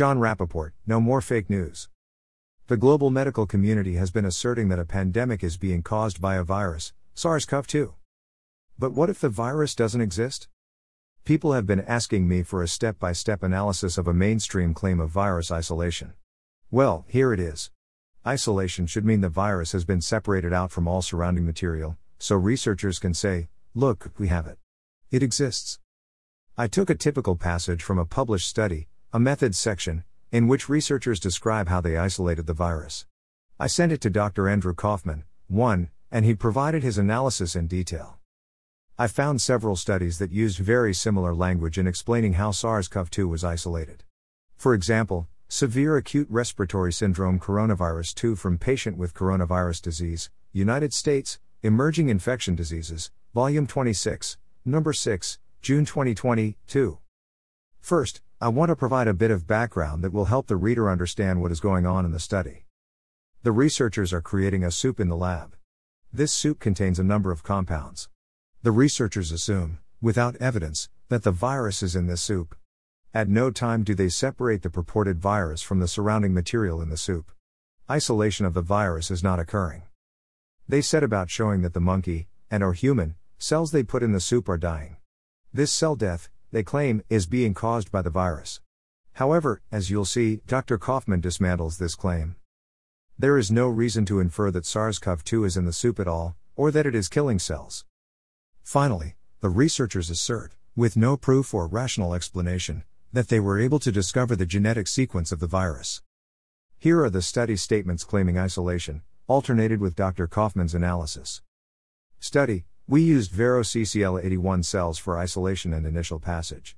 Jon 0.00 0.18
Rappoport, 0.18 0.70
no 0.86 0.98
more 0.98 1.20
fake 1.20 1.50
news. 1.50 1.90
The 2.68 2.78
global 2.78 3.10
medical 3.10 3.44
community 3.44 3.96
has 3.96 4.10
been 4.10 4.24
asserting 4.24 4.70
that 4.70 4.78
a 4.78 4.86
pandemic 4.86 5.44
is 5.44 5.58
being 5.58 5.82
caused 5.82 6.22
by 6.22 6.36
a 6.36 6.42
virus, 6.42 6.94
SARS 7.12 7.44
CoV 7.44 7.66
2. 7.66 7.92
But 8.78 8.92
what 8.92 9.10
if 9.10 9.20
the 9.20 9.28
virus 9.28 9.74
doesn't 9.74 10.00
exist? 10.00 10.48
People 11.26 11.52
have 11.52 11.66
been 11.66 11.82
asking 11.82 12.26
me 12.26 12.42
for 12.42 12.62
a 12.62 12.66
step 12.66 12.98
by 12.98 13.12
step 13.12 13.42
analysis 13.42 13.98
of 13.98 14.08
a 14.08 14.14
mainstream 14.14 14.72
claim 14.72 15.00
of 15.00 15.10
virus 15.10 15.50
isolation. 15.50 16.14
Well, 16.70 17.04
here 17.06 17.34
it 17.34 17.38
is. 17.38 17.70
Isolation 18.26 18.86
should 18.86 19.04
mean 19.04 19.20
the 19.20 19.28
virus 19.28 19.72
has 19.72 19.84
been 19.84 20.00
separated 20.00 20.54
out 20.54 20.70
from 20.70 20.88
all 20.88 21.02
surrounding 21.02 21.44
material, 21.44 21.98
so 22.18 22.36
researchers 22.36 22.98
can 22.98 23.12
say, 23.12 23.50
look, 23.74 24.12
we 24.16 24.28
have 24.28 24.46
it. 24.46 24.56
It 25.10 25.22
exists. 25.22 25.78
I 26.56 26.68
took 26.68 26.88
a 26.88 26.94
typical 26.94 27.36
passage 27.36 27.82
from 27.82 27.98
a 27.98 28.06
published 28.06 28.48
study, 28.48 28.88
a 29.12 29.18
methods 29.18 29.58
section, 29.58 30.04
in 30.30 30.46
which 30.46 30.68
researchers 30.68 31.18
describe 31.18 31.68
how 31.68 31.80
they 31.80 31.96
isolated 31.96 32.46
the 32.46 32.54
virus. 32.54 33.06
I 33.58 33.66
sent 33.66 33.90
it 33.90 34.00
to 34.02 34.10
Dr. 34.10 34.48
Andrew 34.48 34.72
Kaufman, 34.72 35.24
1, 35.48 35.90
and 36.12 36.24
he 36.24 36.34
provided 36.36 36.84
his 36.84 36.96
analysis 36.96 37.56
in 37.56 37.66
detail. 37.66 38.20
I 38.96 39.08
found 39.08 39.42
several 39.42 39.74
studies 39.74 40.20
that 40.20 40.30
used 40.30 40.58
very 40.58 40.94
similar 40.94 41.34
language 41.34 41.76
in 41.76 41.88
explaining 41.88 42.34
how 42.34 42.52
SARS 42.52 42.86
CoV 42.86 43.10
2 43.10 43.26
was 43.26 43.42
isolated. 43.42 44.04
For 44.56 44.74
example, 44.74 45.26
Severe 45.48 45.96
Acute 45.96 46.28
Respiratory 46.30 46.92
Syndrome 46.92 47.40
Coronavirus 47.40 48.14
2 48.14 48.36
from 48.36 48.58
Patient 48.58 48.96
with 48.96 49.12
Coronavirus 49.12 49.82
Disease, 49.82 50.30
United 50.52 50.92
States, 50.92 51.40
Emerging 51.64 52.10
Infection 52.10 52.54
Diseases, 52.54 53.10
Volume 53.34 53.66
26, 53.66 54.36
Number 54.64 54.92
6, 54.92 55.38
June 55.62 55.84
2020, 55.84 56.56
2. 56.68 56.98
First, 57.80 58.20
I 58.42 58.48
want 58.48 58.70
to 58.70 58.76
provide 58.76 59.06
a 59.06 59.12
bit 59.12 59.30
of 59.30 59.46
background 59.46 60.02
that 60.02 60.14
will 60.14 60.24
help 60.24 60.46
the 60.46 60.56
reader 60.56 60.88
understand 60.88 61.42
what 61.42 61.52
is 61.52 61.60
going 61.60 61.84
on 61.84 62.06
in 62.06 62.12
the 62.12 62.18
study. 62.18 62.64
The 63.42 63.52
researchers 63.52 64.14
are 64.14 64.22
creating 64.22 64.64
a 64.64 64.70
soup 64.70 64.98
in 64.98 65.10
the 65.10 65.16
lab. 65.16 65.56
This 66.10 66.32
soup 66.32 66.58
contains 66.58 66.98
a 66.98 67.04
number 67.04 67.32
of 67.32 67.42
compounds. 67.42 68.08
The 68.62 68.70
researchers 68.70 69.30
assume, 69.30 69.80
without 70.00 70.36
evidence, 70.36 70.88
that 71.10 71.22
the 71.22 71.30
virus 71.30 71.82
is 71.82 71.94
in 71.94 72.06
this 72.06 72.22
soup. 72.22 72.56
At 73.12 73.28
no 73.28 73.50
time 73.50 73.84
do 73.84 73.94
they 73.94 74.08
separate 74.08 74.62
the 74.62 74.70
purported 74.70 75.20
virus 75.20 75.60
from 75.60 75.80
the 75.80 75.88
surrounding 75.88 76.32
material 76.32 76.80
in 76.80 76.88
the 76.88 76.96
soup. 76.96 77.30
Isolation 77.90 78.46
of 78.46 78.54
the 78.54 78.62
virus 78.62 79.10
is 79.10 79.22
not 79.22 79.38
occurring. 79.38 79.82
They 80.66 80.80
set 80.80 81.02
about 81.02 81.28
showing 81.28 81.60
that 81.60 81.74
the 81.74 81.80
monkey, 81.80 82.28
and 82.50 82.62
or 82.62 82.72
human, 82.72 83.16
cells 83.36 83.70
they 83.70 83.82
put 83.82 84.02
in 84.02 84.12
the 84.12 84.18
soup 84.18 84.48
are 84.48 84.56
dying. 84.56 84.96
This 85.52 85.70
cell 85.70 85.94
death, 85.94 86.30
they 86.52 86.62
claim, 86.62 87.02
is 87.08 87.26
being 87.26 87.54
caused 87.54 87.92
by 87.92 88.02
the 88.02 88.10
virus. 88.10 88.60
However, 89.14 89.60
as 89.70 89.90
you'll 89.90 90.04
see, 90.04 90.40
Dr. 90.46 90.78
Kaufman 90.78 91.20
dismantles 91.20 91.78
this 91.78 91.94
claim. 91.94 92.36
There 93.18 93.36
is 93.36 93.50
no 93.50 93.68
reason 93.68 94.06
to 94.06 94.20
infer 94.20 94.50
that 94.50 94.64
SARS 94.64 94.98
CoV 94.98 95.22
2 95.22 95.44
is 95.44 95.56
in 95.56 95.66
the 95.66 95.72
soup 95.72 96.00
at 96.00 96.08
all, 96.08 96.36
or 96.56 96.70
that 96.70 96.86
it 96.86 96.94
is 96.94 97.08
killing 97.08 97.38
cells. 97.38 97.84
Finally, 98.62 99.16
the 99.40 99.50
researchers 99.50 100.10
assert, 100.10 100.54
with 100.74 100.96
no 100.96 101.16
proof 101.16 101.52
or 101.52 101.66
rational 101.66 102.14
explanation, 102.14 102.84
that 103.12 103.28
they 103.28 103.40
were 103.40 103.60
able 103.60 103.78
to 103.80 103.92
discover 103.92 104.36
the 104.36 104.46
genetic 104.46 104.86
sequence 104.86 105.32
of 105.32 105.40
the 105.40 105.46
virus. 105.46 106.02
Here 106.78 107.02
are 107.02 107.10
the 107.10 107.22
study 107.22 107.56
statements 107.56 108.04
claiming 108.04 108.38
isolation, 108.38 109.02
alternated 109.26 109.80
with 109.80 109.96
Dr. 109.96 110.26
Kaufman's 110.26 110.74
analysis. 110.74 111.42
Study 112.20 112.64
we 112.90 113.00
used 113.00 113.30
Vero 113.30 113.62
CCL81 113.62 114.64
cells 114.64 114.98
for 114.98 115.16
isolation 115.16 115.72
and 115.72 115.86
initial 115.86 116.18
passage. 116.18 116.76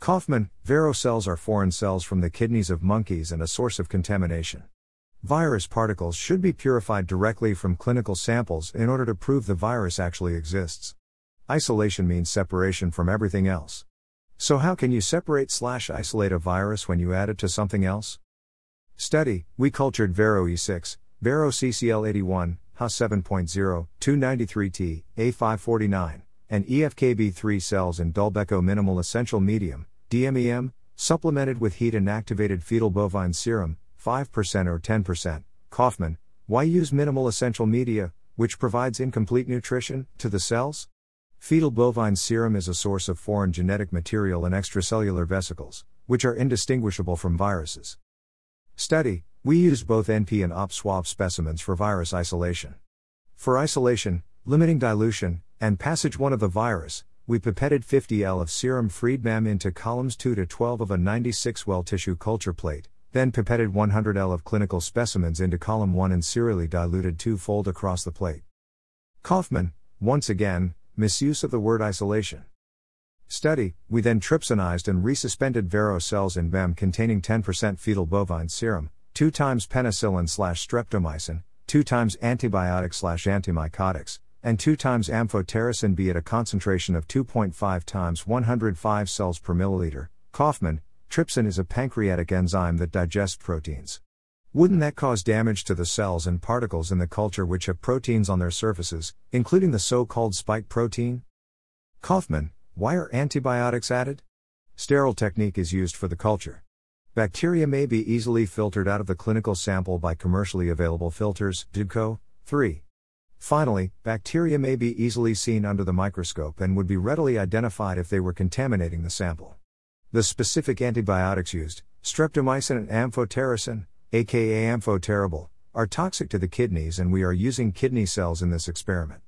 Kaufman, 0.00 0.48
Vero 0.64 0.94
cells 0.94 1.28
are 1.28 1.36
foreign 1.36 1.70
cells 1.70 2.04
from 2.04 2.22
the 2.22 2.30
kidneys 2.30 2.70
of 2.70 2.82
monkeys 2.82 3.30
and 3.30 3.42
a 3.42 3.46
source 3.46 3.78
of 3.78 3.90
contamination. 3.90 4.62
Virus 5.22 5.66
particles 5.66 6.16
should 6.16 6.40
be 6.40 6.54
purified 6.54 7.06
directly 7.06 7.52
from 7.52 7.76
clinical 7.76 8.14
samples 8.14 8.74
in 8.74 8.88
order 8.88 9.04
to 9.04 9.14
prove 9.14 9.44
the 9.44 9.54
virus 9.54 9.98
actually 9.98 10.34
exists. 10.34 10.94
Isolation 11.50 12.08
means 12.08 12.30
separation 12.30 12.90
from 12.90 13.10
everything 13.10 13.46
else. 13.46 13.84
So 14.38 14.56
how 14.56 14.74
can 14.74 14.90
you 14.90 15.02
separate 15.02 15.50
slash 15.50 15.90
isolate 15.90 16.32
a 16.32 16.38
virus 16.38 16.88
when 16.88 16.98
you 16.98 17.12
add 17.12 17.28
it 17.28 17.36
to 17.38 17.48
something 17.50 17.84
else? 17.84 18.18
Study, 18.96 19.44
we 19.58 19.70
cultured 19.70 20.14
Vero 20.14 20.46
E6, 20.46 20.96
Vero 21.20 21.50
CCL81, 21.50 22.56
HA 22.78 22.88
7.0, 22.88 23.86
293T, 24.00 25.04
A549, 25.16 26.20
and 26.50 26.66
EFKB3 26.66 27.62
cells 27.62 27.98
in 27.98 28.12
Dulbeco 28.12 28.62
minimal 28.62 28.98
essential 28.98 29.40
medium, 29.40 29.86
DMEM, 30.10 30.72
supplemented 30.94 31.58
with 31.58 31.76
heat 31.76 31.94
and 31.94 32.08
activated 32.08 32.62
fetal 32.62 32.90
bovine 32.90 33.32
serum, 33.32 33.78
5% 34.02 34.66
or 34.66 34.78
10%. 34.78 35.44
Kaufman, 35.70 36.18
why 36.46 36.64
use 36.64 36.92
minimal 36.92 37.26
essential 37.26 37.64
media, 37.64 38.12
which 38.34 38.58
provides 38.58 39.00
incomplete 39.00 39.48
nutrition, 39.48 40.06
to 40.18 40.28
the 40.28 40.38
cells? 40.38 40.88
Fetal 41.38 41.70
bovine 41.70 42.16
serum 42.16 42.54
is 42.54 42.68
a 42.68 42.74
source 42.74 43.08
of 43.08 43.18
foreign 43.18 43.52
genetic 43.52 43.90
material 43.90 44.44
in 44.44 44.52
extracellular 44.52 45.26
vesicles, 45.26 45.86
which 46.04 46.26
are 46.26 46.34
indistinguishable 46.34 47.16
from 47.16 47.38
viruses. 47.38 47.96
Study 48.74 49.24
We 49.46 49.58
used 49.58 49.86
both 49.86 50.08
NP 50.08 50.42
and 50.42 50.52
OP 50.52 50.72
swab 50.72 51.06
specimens 51.06 51.60
for 51.60 51.76
virus 51.76 52.12
isolation. 52.12 52.74
For 53.36 53.56
isolation, 53.56 54.24
limiting 54.44 54.80
dilution, 54.80 55.40
and 55.60 55.78
passage 55.78 56.18
1 56.18 56.32
of 56.32 56.40
the 56.40 56.48
virus, 56.48 57.04
we 57.28 57.38
pipetted 57.38 57.84
50 57.84 58.24
L 58.24 58.40
of 58.40 58.50
serum 58.50 58.88
freed 58.88 59.22
MEM 59.24 59.46
into 59.46 59.70
columns 59.70 60.16
2 60.16 60.34
to 60.34 60.46
12 60.46 60.80
of 60.80 60.90
a 60.90 60.98
96 60.98 61.64
well 61.64 61.84
tissue 61.84 62.16
culture 62.16 62.52
plate, 62.52 62.88
then 63.12 63.30
pipetted 63.30 63.72
100 63.72 64.16
L 64.16 64.32
of 64.32 64.42
clinical 64.42 64.80
specimens 64.80 65.40
into 65.40 65.58
column 65.58 65.94
1 65.94 66.10
and 66.10 66.24
serially 66.24 66.66
diluted 66.66 67.16
two 67.16 67.38
fold 67.38 67.68
across 67.68 68.02
the 68.02 68.10
plate. 68.10 68.42
Kaufman, 69.22 69.72
once 70.00 70.28
again, 70.28 70.74
misuse 70.96 71.44
of 71.44 71.52
the 71.52 71.60
word 71.60 71.80
isolation. 71.80 72.46
Study, 73.28 73.74
we 73.88 74.00
then 74.00 74.18
trypsinized 74.18 74.88
and 74.88 75.04
resuspended 75.04 75.66
Vero 75.66 76.00
cells 76.00 76.36
in 76.36 76.50
MEM 76.50 76.74
containing 76.74 77.22
10% 77.22 77.78
fetal 77.78 78.06
bovine 78.06 78.48
serum, 78.48 78.90
2 79.16 79.30
times 79.30 79.66
penicillin 79.66 80.28
slash 80.28 80.68
streptomycin, 80.68 81.42
2 81.68 81.82
times 81.82 82.18
antibiotics 82.20 82.98
slash 82.98 83.24
antimycotics, 83.24 84.18
and 84.42 84.60
2 84.60 84.76
times 84.76 85.08
amphotericin 85.08 85.96
B 85.96 86.10
at 86.10 86.16
a 86.16 86.20
concentration 86.20 86.94
of 86.94 87.08
2.5 87.08 87.84
times 87.84 88.26
105 88.26 89.08
cells 89.08 89.38
per 89.38 89.54
milliliter. 89.54 90.08
Kaufman, 90.32 90.82
trypsin 91.08 91.46
is 91.46 91.58
a 91.58 91.64
pancreatic 91.64 92.30
enzyme 92.30 92.76
that 92.76 92.90
digests 92.90 93.38
proteins. 93.38 94.02
Wouldn't 94.52 94.80
that 94.80 94.96
cause 94.96 95.22
damage 95.22 95.64
to 95.64 95.74
the 95.74 95.86
cells 95.86 96.26
and 96.26 96.42
particles 96.42 96.92
in 96.92 96.98
the 96.98 97.06
culture 97.06 97.46
which 97.46 97.64
have 97.64 97.80
proteins 97.80 98.28
on 98.28 98.38
their 98.38 98.50
surfaces, 98.50 99.14
including 99.32 99.70
the 99.70 99.78
so 99.78 100.04
called 100.04 100.34
spike 100.34 100.68
protein? 100.68 101.22
Kaufman, 102.02 102.50
why 102.74 102.96
are 102.96 103.08
antibiotics 103.14 103.90
added? 103.90 104.22
Sterile 104.74 105.14
technique 105.14 105.56
is 105.56 105.72
used 105.72 105.96
for 105.96 106.06
the 106.06 106.16
culture. 106.16 106.64
Bacteria 107.16 107.66
may 107.66 107.86
be 107.86 108.12
easily 108.12 108.44
filtered 108.44 108.86
out 108.86 109.00
of 109.00 109.06
the 109.06 109.14
clinical 109.14 109.54
sample 109.54 109.98
by 109.98 110.14
commercially 110.14 110.68
available 110.68 111.10
filters, 111.10 111.64
DIBCO. 111.72 112.18
3. 112.44 112.82
Finally, 113.38 113.92
bacteria 114.02 114.58
may 114.58 114.76
be 114.76 115.02
easily 115.02 115.32
seen 115.32 115.64
under 115.64 115.82
the 115.82 115.94
microscope 115.94 116.60
and 116.60 116.76
would 116.76 116.86
be 116.86 116.98
readily 116.98 117.38
identified 117.38 117.96
if 117.96 118.10
they 118.10 118.20
were 118.20 118.34
contaminating 118.34 119.02
the 119.02 119.08
sample. 119.08 119.56
The 120.12 120.22
specific 120.22 120.82
antibiotics 120.82 121.54
used, 121.54 121.80
streptomycin 122.02 122.76
and 122.76 122.90
amphotericin, 122.90 123.86
aka 124.12 124.64
amphotericin, 124.64 125.48
are 125.74 125.86
toxic 125.86 126.28
to 126.28 126.38
the 126.38 126.48
kidneys 126.48 126.98
and 126.98 127.10
we 127.10 127.22
are 127.22 127.32
using 127.32 127.72
kidney 127.72 128.04
cells 128.04 128.42
in 128.42 128.50
this 128.50 128.68
experiment. 128.68 129.22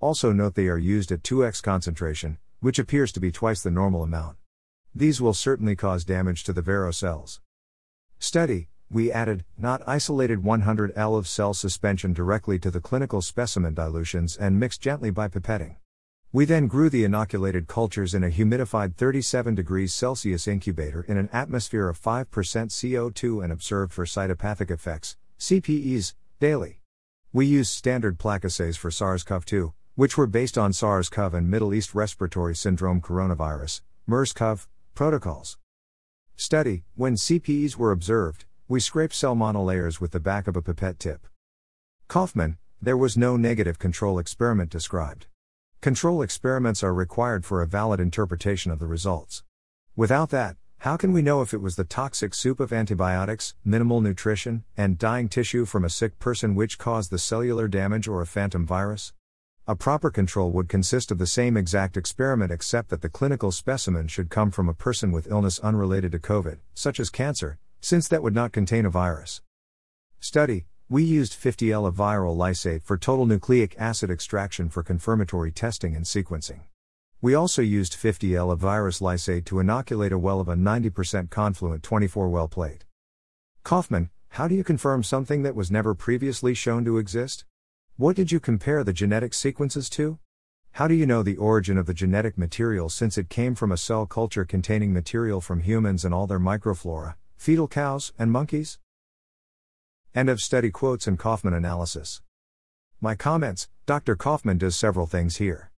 Also 0.00 0.32
note 0.32 0.56
they 0.56 0.66
are 0.66 0.76
used 0.76 1.12
at 1.12 1.22
2x 1.22 1.62
concentration, 1.62 2.38
which 2.58 2.80
appears 2.80 3.12
to 3.12 3.20
be 3.20 3.30
twice 3.30 3.62
the 3.62 3.70
normal 3.70 4.02
amount. 4.02 4.38
These 4.94 5.20
will 5.20 5.34
certainly 5.34 5.76
cause 5.76 6.04
damage 6.04 6.44
to 6.44 6.52
the 6.52 6.62
Vero 6.62 6.90
cells. 6.90 7.40
Study, 8.18 8.68
we 8.90 9.12
added, 9.12 9.44
not 9.58 9.82
isolated 9.86 10.42
100 10.42 10.92
L 10.96 11.14
of 11.14 11.28
cell 11.28 11.52
suspension 11.52 12.12
directly 12.12 12.58
to 12.58 12.70
the 12.70 12.80
clinical 12.80 13.20
specimen 13.20 13.74
dilutions 13.74 14.36
and 14.36 14.58
mixed 14.58 14.80
gently 14.80 15.10
by 15.10 15.28
pipetting. 15.28 15.76
We 16.32 16.44
then 16.44 16.66
grew 16.66 16.90
the 16.90 17.04
inoculated 17.04 17.68
cultures 17.68 18.14
in 18.14 18.24
a 18.24 18.30
humidified 18.30 18.96
37 18.96 19.54
degrees 19.54 19.94
Celsius 19.94 20.46
incubator 20.46 21.02
in 21.02 21.16
an 21.16 21.28
atmosphere 21.32 21.88
of 21.88 22.00
5% 22.00 22.26
CO2 22.26 23.42
and 23.44 23.52
observed 23.52 23.92
for 23.92 24.04
cytopathic 24.04 24.70
effects, 24.70 25.16
CPEs, 25.38 26.14
daily. 26.40 26.80
We 27.32 27.46
used 27.46 27.70
standard 27.70 28.18
plaque 28.18 28.44
assays 28.44 28.76
for 28.76 28.90
SARS 28.90 29.22
CoV 29.22 29.44
2, 29.44 29.72
which 29.94 30.16
were 30.16 30.26
based 30.26 30.56
on 30.58 30.72
SARS 30.72 31.08
CoV 31.08 31.34
and 31.34 31.50
Middle 31.50 31.74
East 31.74 31.94
Respiratory 31.94 32.54
Syndrome 32.54 33.00
coronavirus, 33.00 33.82
MERS 34.06 34.32
CoV, 34.32 34.68
protocols. 34.98 35.58
Study 36.34 36.82
When 36.96 37.14
CPEs 37.14 37.76
were 37.76 37.92
observed, 37.92 38.46
we 38.66 38.80
scraped 38.80 39.14
cell 39.14 39.36
monolayers 39.36 40.00
with 40.00 40.10
the 40.10 40.18
back 40.18 40.48
of 40.48 40.56
a 40.56 40.60
pipette 40.60 40.98
tip. 40.98 41.28
Kaufman, 42.08 42.58
there 42.82 42.96
was 42.96 43.16
no 43.16 43.36
negative 43.36 43.78
control 43.78 44.18
experiment 44.18 44.70
described. 44.70 45.28
Control 45.80 46.20
experiments 46.20 46.82
are 46.82 46.92
required 46.92 47.44
for 47.44 47.62
a 47.62 47.66
valid 47.68 48.00
interpretation 48.00 48.72
of 48.72 48.80
the 48.80 48.88
results. 48.88 49.44
Without 49.94 50.30
that, 50.30 50.56
How 50.78 50.96
can 50.96 51.12
we 51.12 51.22
know 51.22 51.42
if 51.42 51.54
it 51.54 51.62
was 51.62 51.76
the 51.76 51.84
toxic 51.84 52.34
soup 52.34 52.58
of 52.58 52.72
antibiotics, 52.72 53.54
minimal 53.64 54.00
nutrition, 54.00 54.64
and 54.76 54.98
dying 54.98 55.28
tissue 55.28 55.64
from 55.64 55.84
a 55.84 55.90
sick 55.90 56.18
person 56.18 56.56
which 56.56 56.76
caused 56.76 57.12
the 57.12 57.20
cellular 57.20 57.68
damage 57.68 58.08
or 58.08 58.20
a 58.20 58.26
phantom 58.26 58.66
virus? 58.66 59.12
A 59.70 59.76
proper 59.76 60.10
control 60.10 60.50
would 60.52 60.70
consist 60.70 61.10
of 61.10 61.18
the 61.18 61.26
same 61.26 61.54
exact 61.54 61.98
experiment 61.98 62.50
except 62.50 62.88
that 62.88 63.02
the 63.02 63.10
clinical 63.10 63.52
specimen 63.52 64.08
should 64.08 64.30
come 64.30 64.50
from 64.50 64.66
a 64.66 64.72
person 64.72 65.12
with 65.12 65.30
illness 65.30 65.58
unrelated 65.58 66.12
to 66.12 66.18
COVID, 66.18 66.60
such 66.72 66.98
as 66.98 67.10
cancer, 67.10 67.58
since 67.78 68.08
that 68.08 68.22
would 68.22 68.34
not 68.34 68.50
contain 68.50 68.86
a 68.86 68.90
virus. 68.90 69.42
Study 70.20 70.64
We 70.88 71.04
used 71.04 71.34
50 71.34 71.70
L 71.70 71.84
of 71.84 71.96
viral 71.96 72.34
lysate 72.34 72.82
for 72.82 72.96
total 72.96 73.26
nucleic 73.26 73.78
acid 73.78 74.10
extraction 74.10 74.70
for 74.70 74.82
confirmatory 74.82 75.52
testing 75.52 75.94
and 75.94 76.06
sequencing. 76.06 76.60
We 77.20 77.34
also 77.34 77.60
used 77.60 77.92
50 77.92 78.34
L 78.34 78.50
of 78.50 78.60
virus 78.60 79.00
lysate 79.00 79.44
to 79.44 79.60
inoculate 79.60 80.12
a 80.12 80.18
well 80.18 80.40
of 80.40 80.48
a 80.48 80.54
90% 80.54 81.28
confluent 81.28 81.82
24 81.82 82.30
well 82.30 82.48
plate. 82.48 82.86
Kaufman, 83.64 84.08
how 84.30 84.48
do 84.48 84.54
you 84.54 84.64
confirm 84.64 85.02
something 85.02 85.42
that 85.42 85.54
was 85.54 85.70
never 85.70 85.94
previously 85.94 86.54
shown 86.54 86.86
to 86.86 86.96
exist? 86.96 87.44
What 87.98 88.14
did 88.14 88.30
you 88.30 88.38
compare 88.38 88.84
the 88.84 88.92
genetic 88.92 89.34
sequences 89.34 89.90
to? 89.90 90.20
How 90.70 90.86
do 90.86 90.94
you 90.94 91.04
know 91.04 91.24
the 91.24 91.36
origin 91.36 91.76
of 91.76 91.86
the 91.86 91.92
genetic 91.92 92.38
material 92.38 92.88
since 92.88 93.18
it 93.18 93.28
came 93.28 93.56
from 93.56 93.72
a 93.72 93.76
cell 93.76 94.06
culture 94.06 94.44
containing 94.44 94.92
material 94.92 95.40
from 95.40 95.62
humans 95.62 96.04
and 96.04 96.14
all 96.14 96.28
their 96.28 96.38
microflora, 96.38 97.16
fetal 97.36 97.66
cows, 97.66 98.12
and 98.16 98.30
monkeys? 98.30 98.78
End 100.14 100.30
of 100.30 100.38
study 100.38 100.70
quotes 100.70 101.08
and 101.08 101.18
Kaufman 101.18 101.52
analysis. 101.52 102.22
My 103.00 103.16
comments 103.16 103.68
Dr. 103.84 104.14
Kaufman 104.14 104.58
does 104.58 104.76
several 104.76 105.08
things 105.08 105.38
here. 105.38 105.72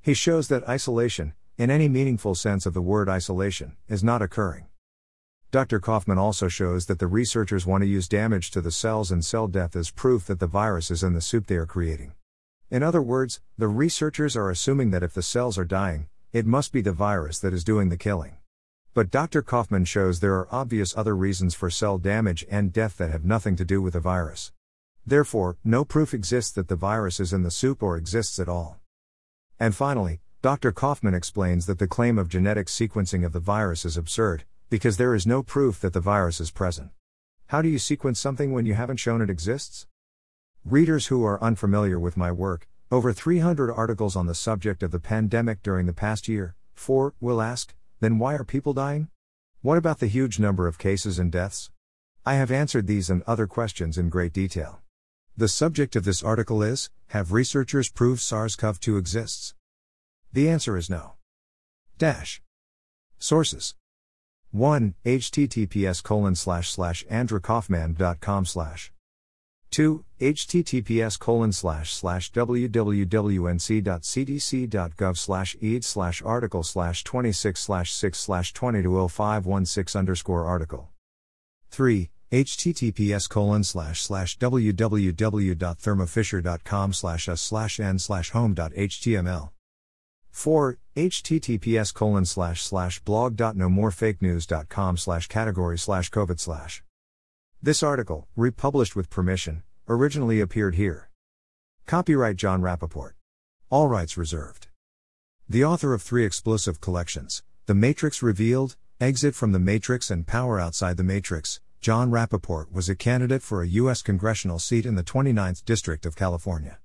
He 0.00 0.14
shows 0.14 0.48
that 0.48 0.66
isolation, 0.66 1.34
in 1.58 1.70
any 1.70 1.90
meaningful 1.90 2.34
sense 2.34 2.64
of 2.64 2.72
the 2.72 2.80
word 2.80 3.10
isolation, 3.10 3.76
is 3.86 4.02
not 4.02 4.22
occurring. 4.22 4.64
Dr. 5.52 5.78
Kaufman 5.78 6.18
also 6.18 6.48
shows 6.48 6.86
that 6.86 6.98
the 6.98 7.06
researchers 7.06 7.64
want 7.64 7.82
to 7.82 7.88
use 7.88 8.08
damage 8.08 8.50
to 8.50 8.60
the 8.60 8.72
cells 8.72 9.12
and 9.12 9.24
cell 9.24 9.46
death 9.46 9.76
as 9.76 9.90
proof 9.90 10.26
that 10.26 10.40
the 10.40 10.46
virus 10.46 10.90
is 10.90 11.04
in 11.04 11.12
the 11.14 11.20
soup 11.20 11.46
they 11.46 11.56
are 11.56 11.66
creating. 11.66 12.12
In 12.68 12.82
other 12.82 13.00
words, 13.00 13.40
the 13.56 13.68
researchers 13.68 14.36
are 14.36 14.50
assuming 14.50 14.90
that 14.90 15.04
if 15.04 15.14
the 15.14 15.22
cells 15.22 15.56
are 15.56 15.64
dying, 15.64 16.08
it 16.32 16.46
must 16.46 16.72
be 16.72 16.80
the 16.80 16.92
virus 16.92 17.38
that 17.38 17.54
is 17.54 17.62
doing 17.62 17.90
the 17.90 17.96
killing. 17.96 18.36
But 18.92 19.10
Dr. 19.10 19.40
Kaufman 19.40 19.84
shows 19.84 20.18
there 20.18 20.34
are 20.34 20.48
obvious 20.50 20.96
other 20.96 21.14
reasons 21.14 21.54
for 21.54 21.70
cell 21.70 21.96
damage 21.96 22.44
and 22.50 22.72
death 22.72 22.96
that 22.96 23.12
have 23.12 23.24
nothing 23.24 23.54
to 23.56 23.64
do 23.64 23.80
with 23.80 23.92
the 23.92 24.00
virus. 24.00 24.52
Therefore, 25.06 25.58
no 25.62 25.84
proof 25.84 26.12
exists 26.12 26.50
that 26.52 26.66
the 26.66 26.74
virus 26.74 27.20
is 27.20 27.32
in 27.32 27.44
the 27.44 27.50
soup 27.52 27.84
or 27.84 27.96
exists 27.96 28.40
at 28.40 28.48
all. 28.48 28.80
And 29.60 29.76
finally, 29.76 30.20
Dr. 30.42 30.72
Kaufman 30.72 31.14
explains 31.14 31.66
that 31.66 31.78
the 31.78 31.86
claim 31.86 32.18
of 32.18 32.28
genetic 32.28 32.66
sequencing 32.66 33.24
of 33.24 33.32
the 33.32 33.40
virus 33.40 33.84
is 33.84 33.96
absurd, 33.96 34.44
because 34.68 34.96
there 34.96 35.14
is 35.14 35.26
no 35.26 35.42
proof 35.44 35.80
that 35.80 35.92
the 35.92 36.00
virus 36.00 36.40
is 36.40 36.50
present. 36.50 36.90
How 37.48 37.62
do 37.62 37.68
you 37.68 37.78
sequence 37.78 38.18
something 38.18 38.52
when 38.52 38.66
you 38.66 38.74
haven't 38.74 38.96
shown 38.96 39.22
it 39.22 39.30
exists? 39.30 39.86
Readers 40.64 41.06
who 41.06 41.24
are 41.24 41.42
unfamiliar 41.42 42.00
with 42.00 42.16
my 42.16 42.32
work, 42.32 42.66
over 42.90 43.12
300 43.12 43.72
articles 43.72 44.16
on 44.16 44.26
the 44.26 44.34
subject 44.34 44.82
of 44.82 44.90
the 44.90 44.98
pandemic 44.98 45.62
during 45.62 45.86
the 45.86 45.92
past 45.92 46.26
year, 46.26 46.56
4, 46.74 47.14
will 47.20 47.40
ask, 47.40 47.74
then 48.00 48.18
why 48.18 48.34
are 48.34 48.42
people 48.42 48.72
dying? 48.72 49.08
What 49.62 49.78
about 49.78 50.00
the 50.00 50.08
huge 50.08 50.40
number 50.40 50.66
of 50.66 50.78
cases 50.78 51.20
and 51.20 51.30
deaths? 51.30 51.70
I 52.24 52.34
have 52.34 52.50
answered 52.50 52.88
these 52.88 53.08
and 53.08 53.22
other 53.22 53.46
questions 53.46 53.96
in 53.96 54.08
great 54.08 54.32
detail. 54.32 54.80
The 55.36 55.48
subject 55.48 55.94
of 55.94 56.04
this 56.04 56.24
article 56.24 56.60
is 56.62 56.90
Have 57.08 57.32
researchers 57.32 57.88
proved 57.88 58.20
SARS 58.20 58.56
CoV 58.56 58.80
2 58.80 58.96
exists? 58.96 59.54
The 60.32 60.48
answer 60.48 60.76
is 60.76 60.90
no. 60.90 61.12
Dash. 61.98 62.42
Sources 63.20 63.76
1. 64.52 64.94
https 65.04 66.02
colon 66.02 66.34
slash 66.34 66.70
slash 66.70 67.04
andrewkaufman.com 67.10 68.44
slash 68.44 68.92
2. 69.70 70.04
https 70.20 71.18
colon 71.18 71.52
slash 71.52 71.92
slash 71.92 72.32
www.nc.cdc.gov 72.32 75.18
slash 75.18 75.56
ed 75.62 75.84
slash 75.84 76.22
article 76.22 76.62
slash 76.62 77.04
26 77.04 77.60
slash 77.60 77.92
6 77.92 78.18
slash 78.18 78.54
220516 78.54 79.98
underscore 79.98 80.46
article 80.46 80.88
3 81.70 82.08
https 82.32 83.28
colon 83.28 83.62
slash 83.62 84.02
slash 84.02 84.38
www.thermofisher.com 84.38 86.92
slash 86.92 87.28
us 87.28 87.42
slash 87.42 87.80
n 87.80 87.98
slash 87.98 88.30
home.html 88.30 89.50
4 90.36 90.78
https 90.94 91.94
colon 91.94 92.26
slash 92.26 92.62
slash 92.62 93.00
blog.nomorefakenews.com 93.00 94.96
slash 94.98 95.28
category 95.28 95.78
slash 95.78 96.10
covid 96.10 96.38
slash 96.38 96.82
this 97.62 97.82
article 97.82 98.28
republished 98.36 98.94
with 98.94 99.08
permission 99.08 99.62
originally 99.88 100.38
appeared 100.42 100.74
here 100.74 101.08
copyright 101.86 102.36
john 102.36 102.60
rappaport 102.60 103.12
all 103.70 103.88
rights 103.88 104.18
reserved 104.18 104.66
the 105.48 105.64
author 105.64 105.94
of 105.94 106.02
three 106.02 106.26
explosive 106.26 106.82
collections 106.82 107.42
the 107.64 107.74
matrix 107.74 108.22
revealed 108.22 108.76
exit 109.00 109.34
from 109.34 109.52
the 109.52 109.58
matrix 109.58 110.10
and 110.10 110.26
power 110.26 110.60
outside 110.60 110.98
the 110.98 111.02
matrix 111.02 111.60
John 111.80 112.10
Rappaport 112.10 112.72
was 112.72 112.88
a 112.88 112.96
candidate 112.96 113.42
for 113.42 113.62
a 113.62 113.68
U.S. 113.68 114.02
congressional 114.02 114.58
seat 114.58 114.86
in 114.86 114.96
the 114.96 115.04
29th 115.04 115.64
District 115.64 116.04
of 116.04 116.16
California. 116.16 116.78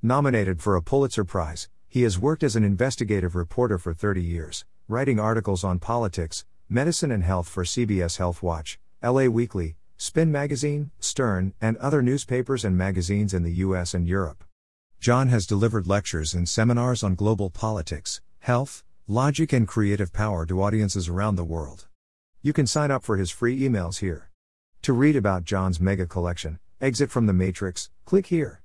Nominated 0.00 0.62
for 0.62 0.76
a 0.76 0.82
Pulitzer 0.82 1.24
Prize, 1.24 1.68
he 1.94 2.02
has 2.02 2.18
worked 2.18 2.42
as 2.42 2.56
an 2.56 2.64
investigative 2.64 3.36
reporter 3.36 3.78
for 3.78 3.94
30 3.94 4.20
years, 4.20 4.64
writing 4.88 5.20
articles 5.20 5.62
on 5.62 5.78
politics, 5.78 6.44
medicine, 6.68 7.12
and 7.12 7.22
health 7.22 7.48
for 7.48 7.62
CBS 7.62 8.16
Health 8.16 8.42
Watch, 8.42 8.80
LA 9.00 9.26
Weekly, 9.26 9.76
Spin 9.96 10.32
Magazine, 10.32 10.90
Stern, 10.98 11.54
and 11.60 11.76
other 11.76 12.02
newspapers 12.02 12.64
and 12.64 12.76
magazines 12.76 13.32
in 13.32 13.44
the 13.44 13.62
US 13.66 13.94
and 13.94 14.08
Europe. 14.08 14.42
John 14.98 15.28
has 15.28 15.46
delivered 15.46 15.86
lectures 15.86 16.34
and 16.34 16.48
seminars 16.48 17.04
on 17.04 17.14
global 17.14 17.48
politics, 17.48 18.20
health, 18.40 18.82
logic, 19.06 19.52
and 19.52 19.68
creative 19.68 20.12
power 20.12 20.44
to 20.46 20.64
audiences 20.64 21.08
around 21.08 21.36
the 21.36 21.44
world. 21.44 21.86
You 22.42 22.52
can 22.52 22.66
sign 22.66 22.90
up 22.90 23.04
for 23.04 23.18
his 23.18 23.30
free 23.30 23.60
emails 23.60 24.00
here. 24.00 24.30
To 24.82 24.92
read 24.92 25.14
about 25.14 25.44
John's 25.44 25.78
mega 25.78 26.08
collection, 26.08 26.58
Exit 26.80 27.12
from 27.12 27.26
the 27.26 27.32
Matrix, 27.32 27.88
click 28.04 28.26
here. 28.26 28.63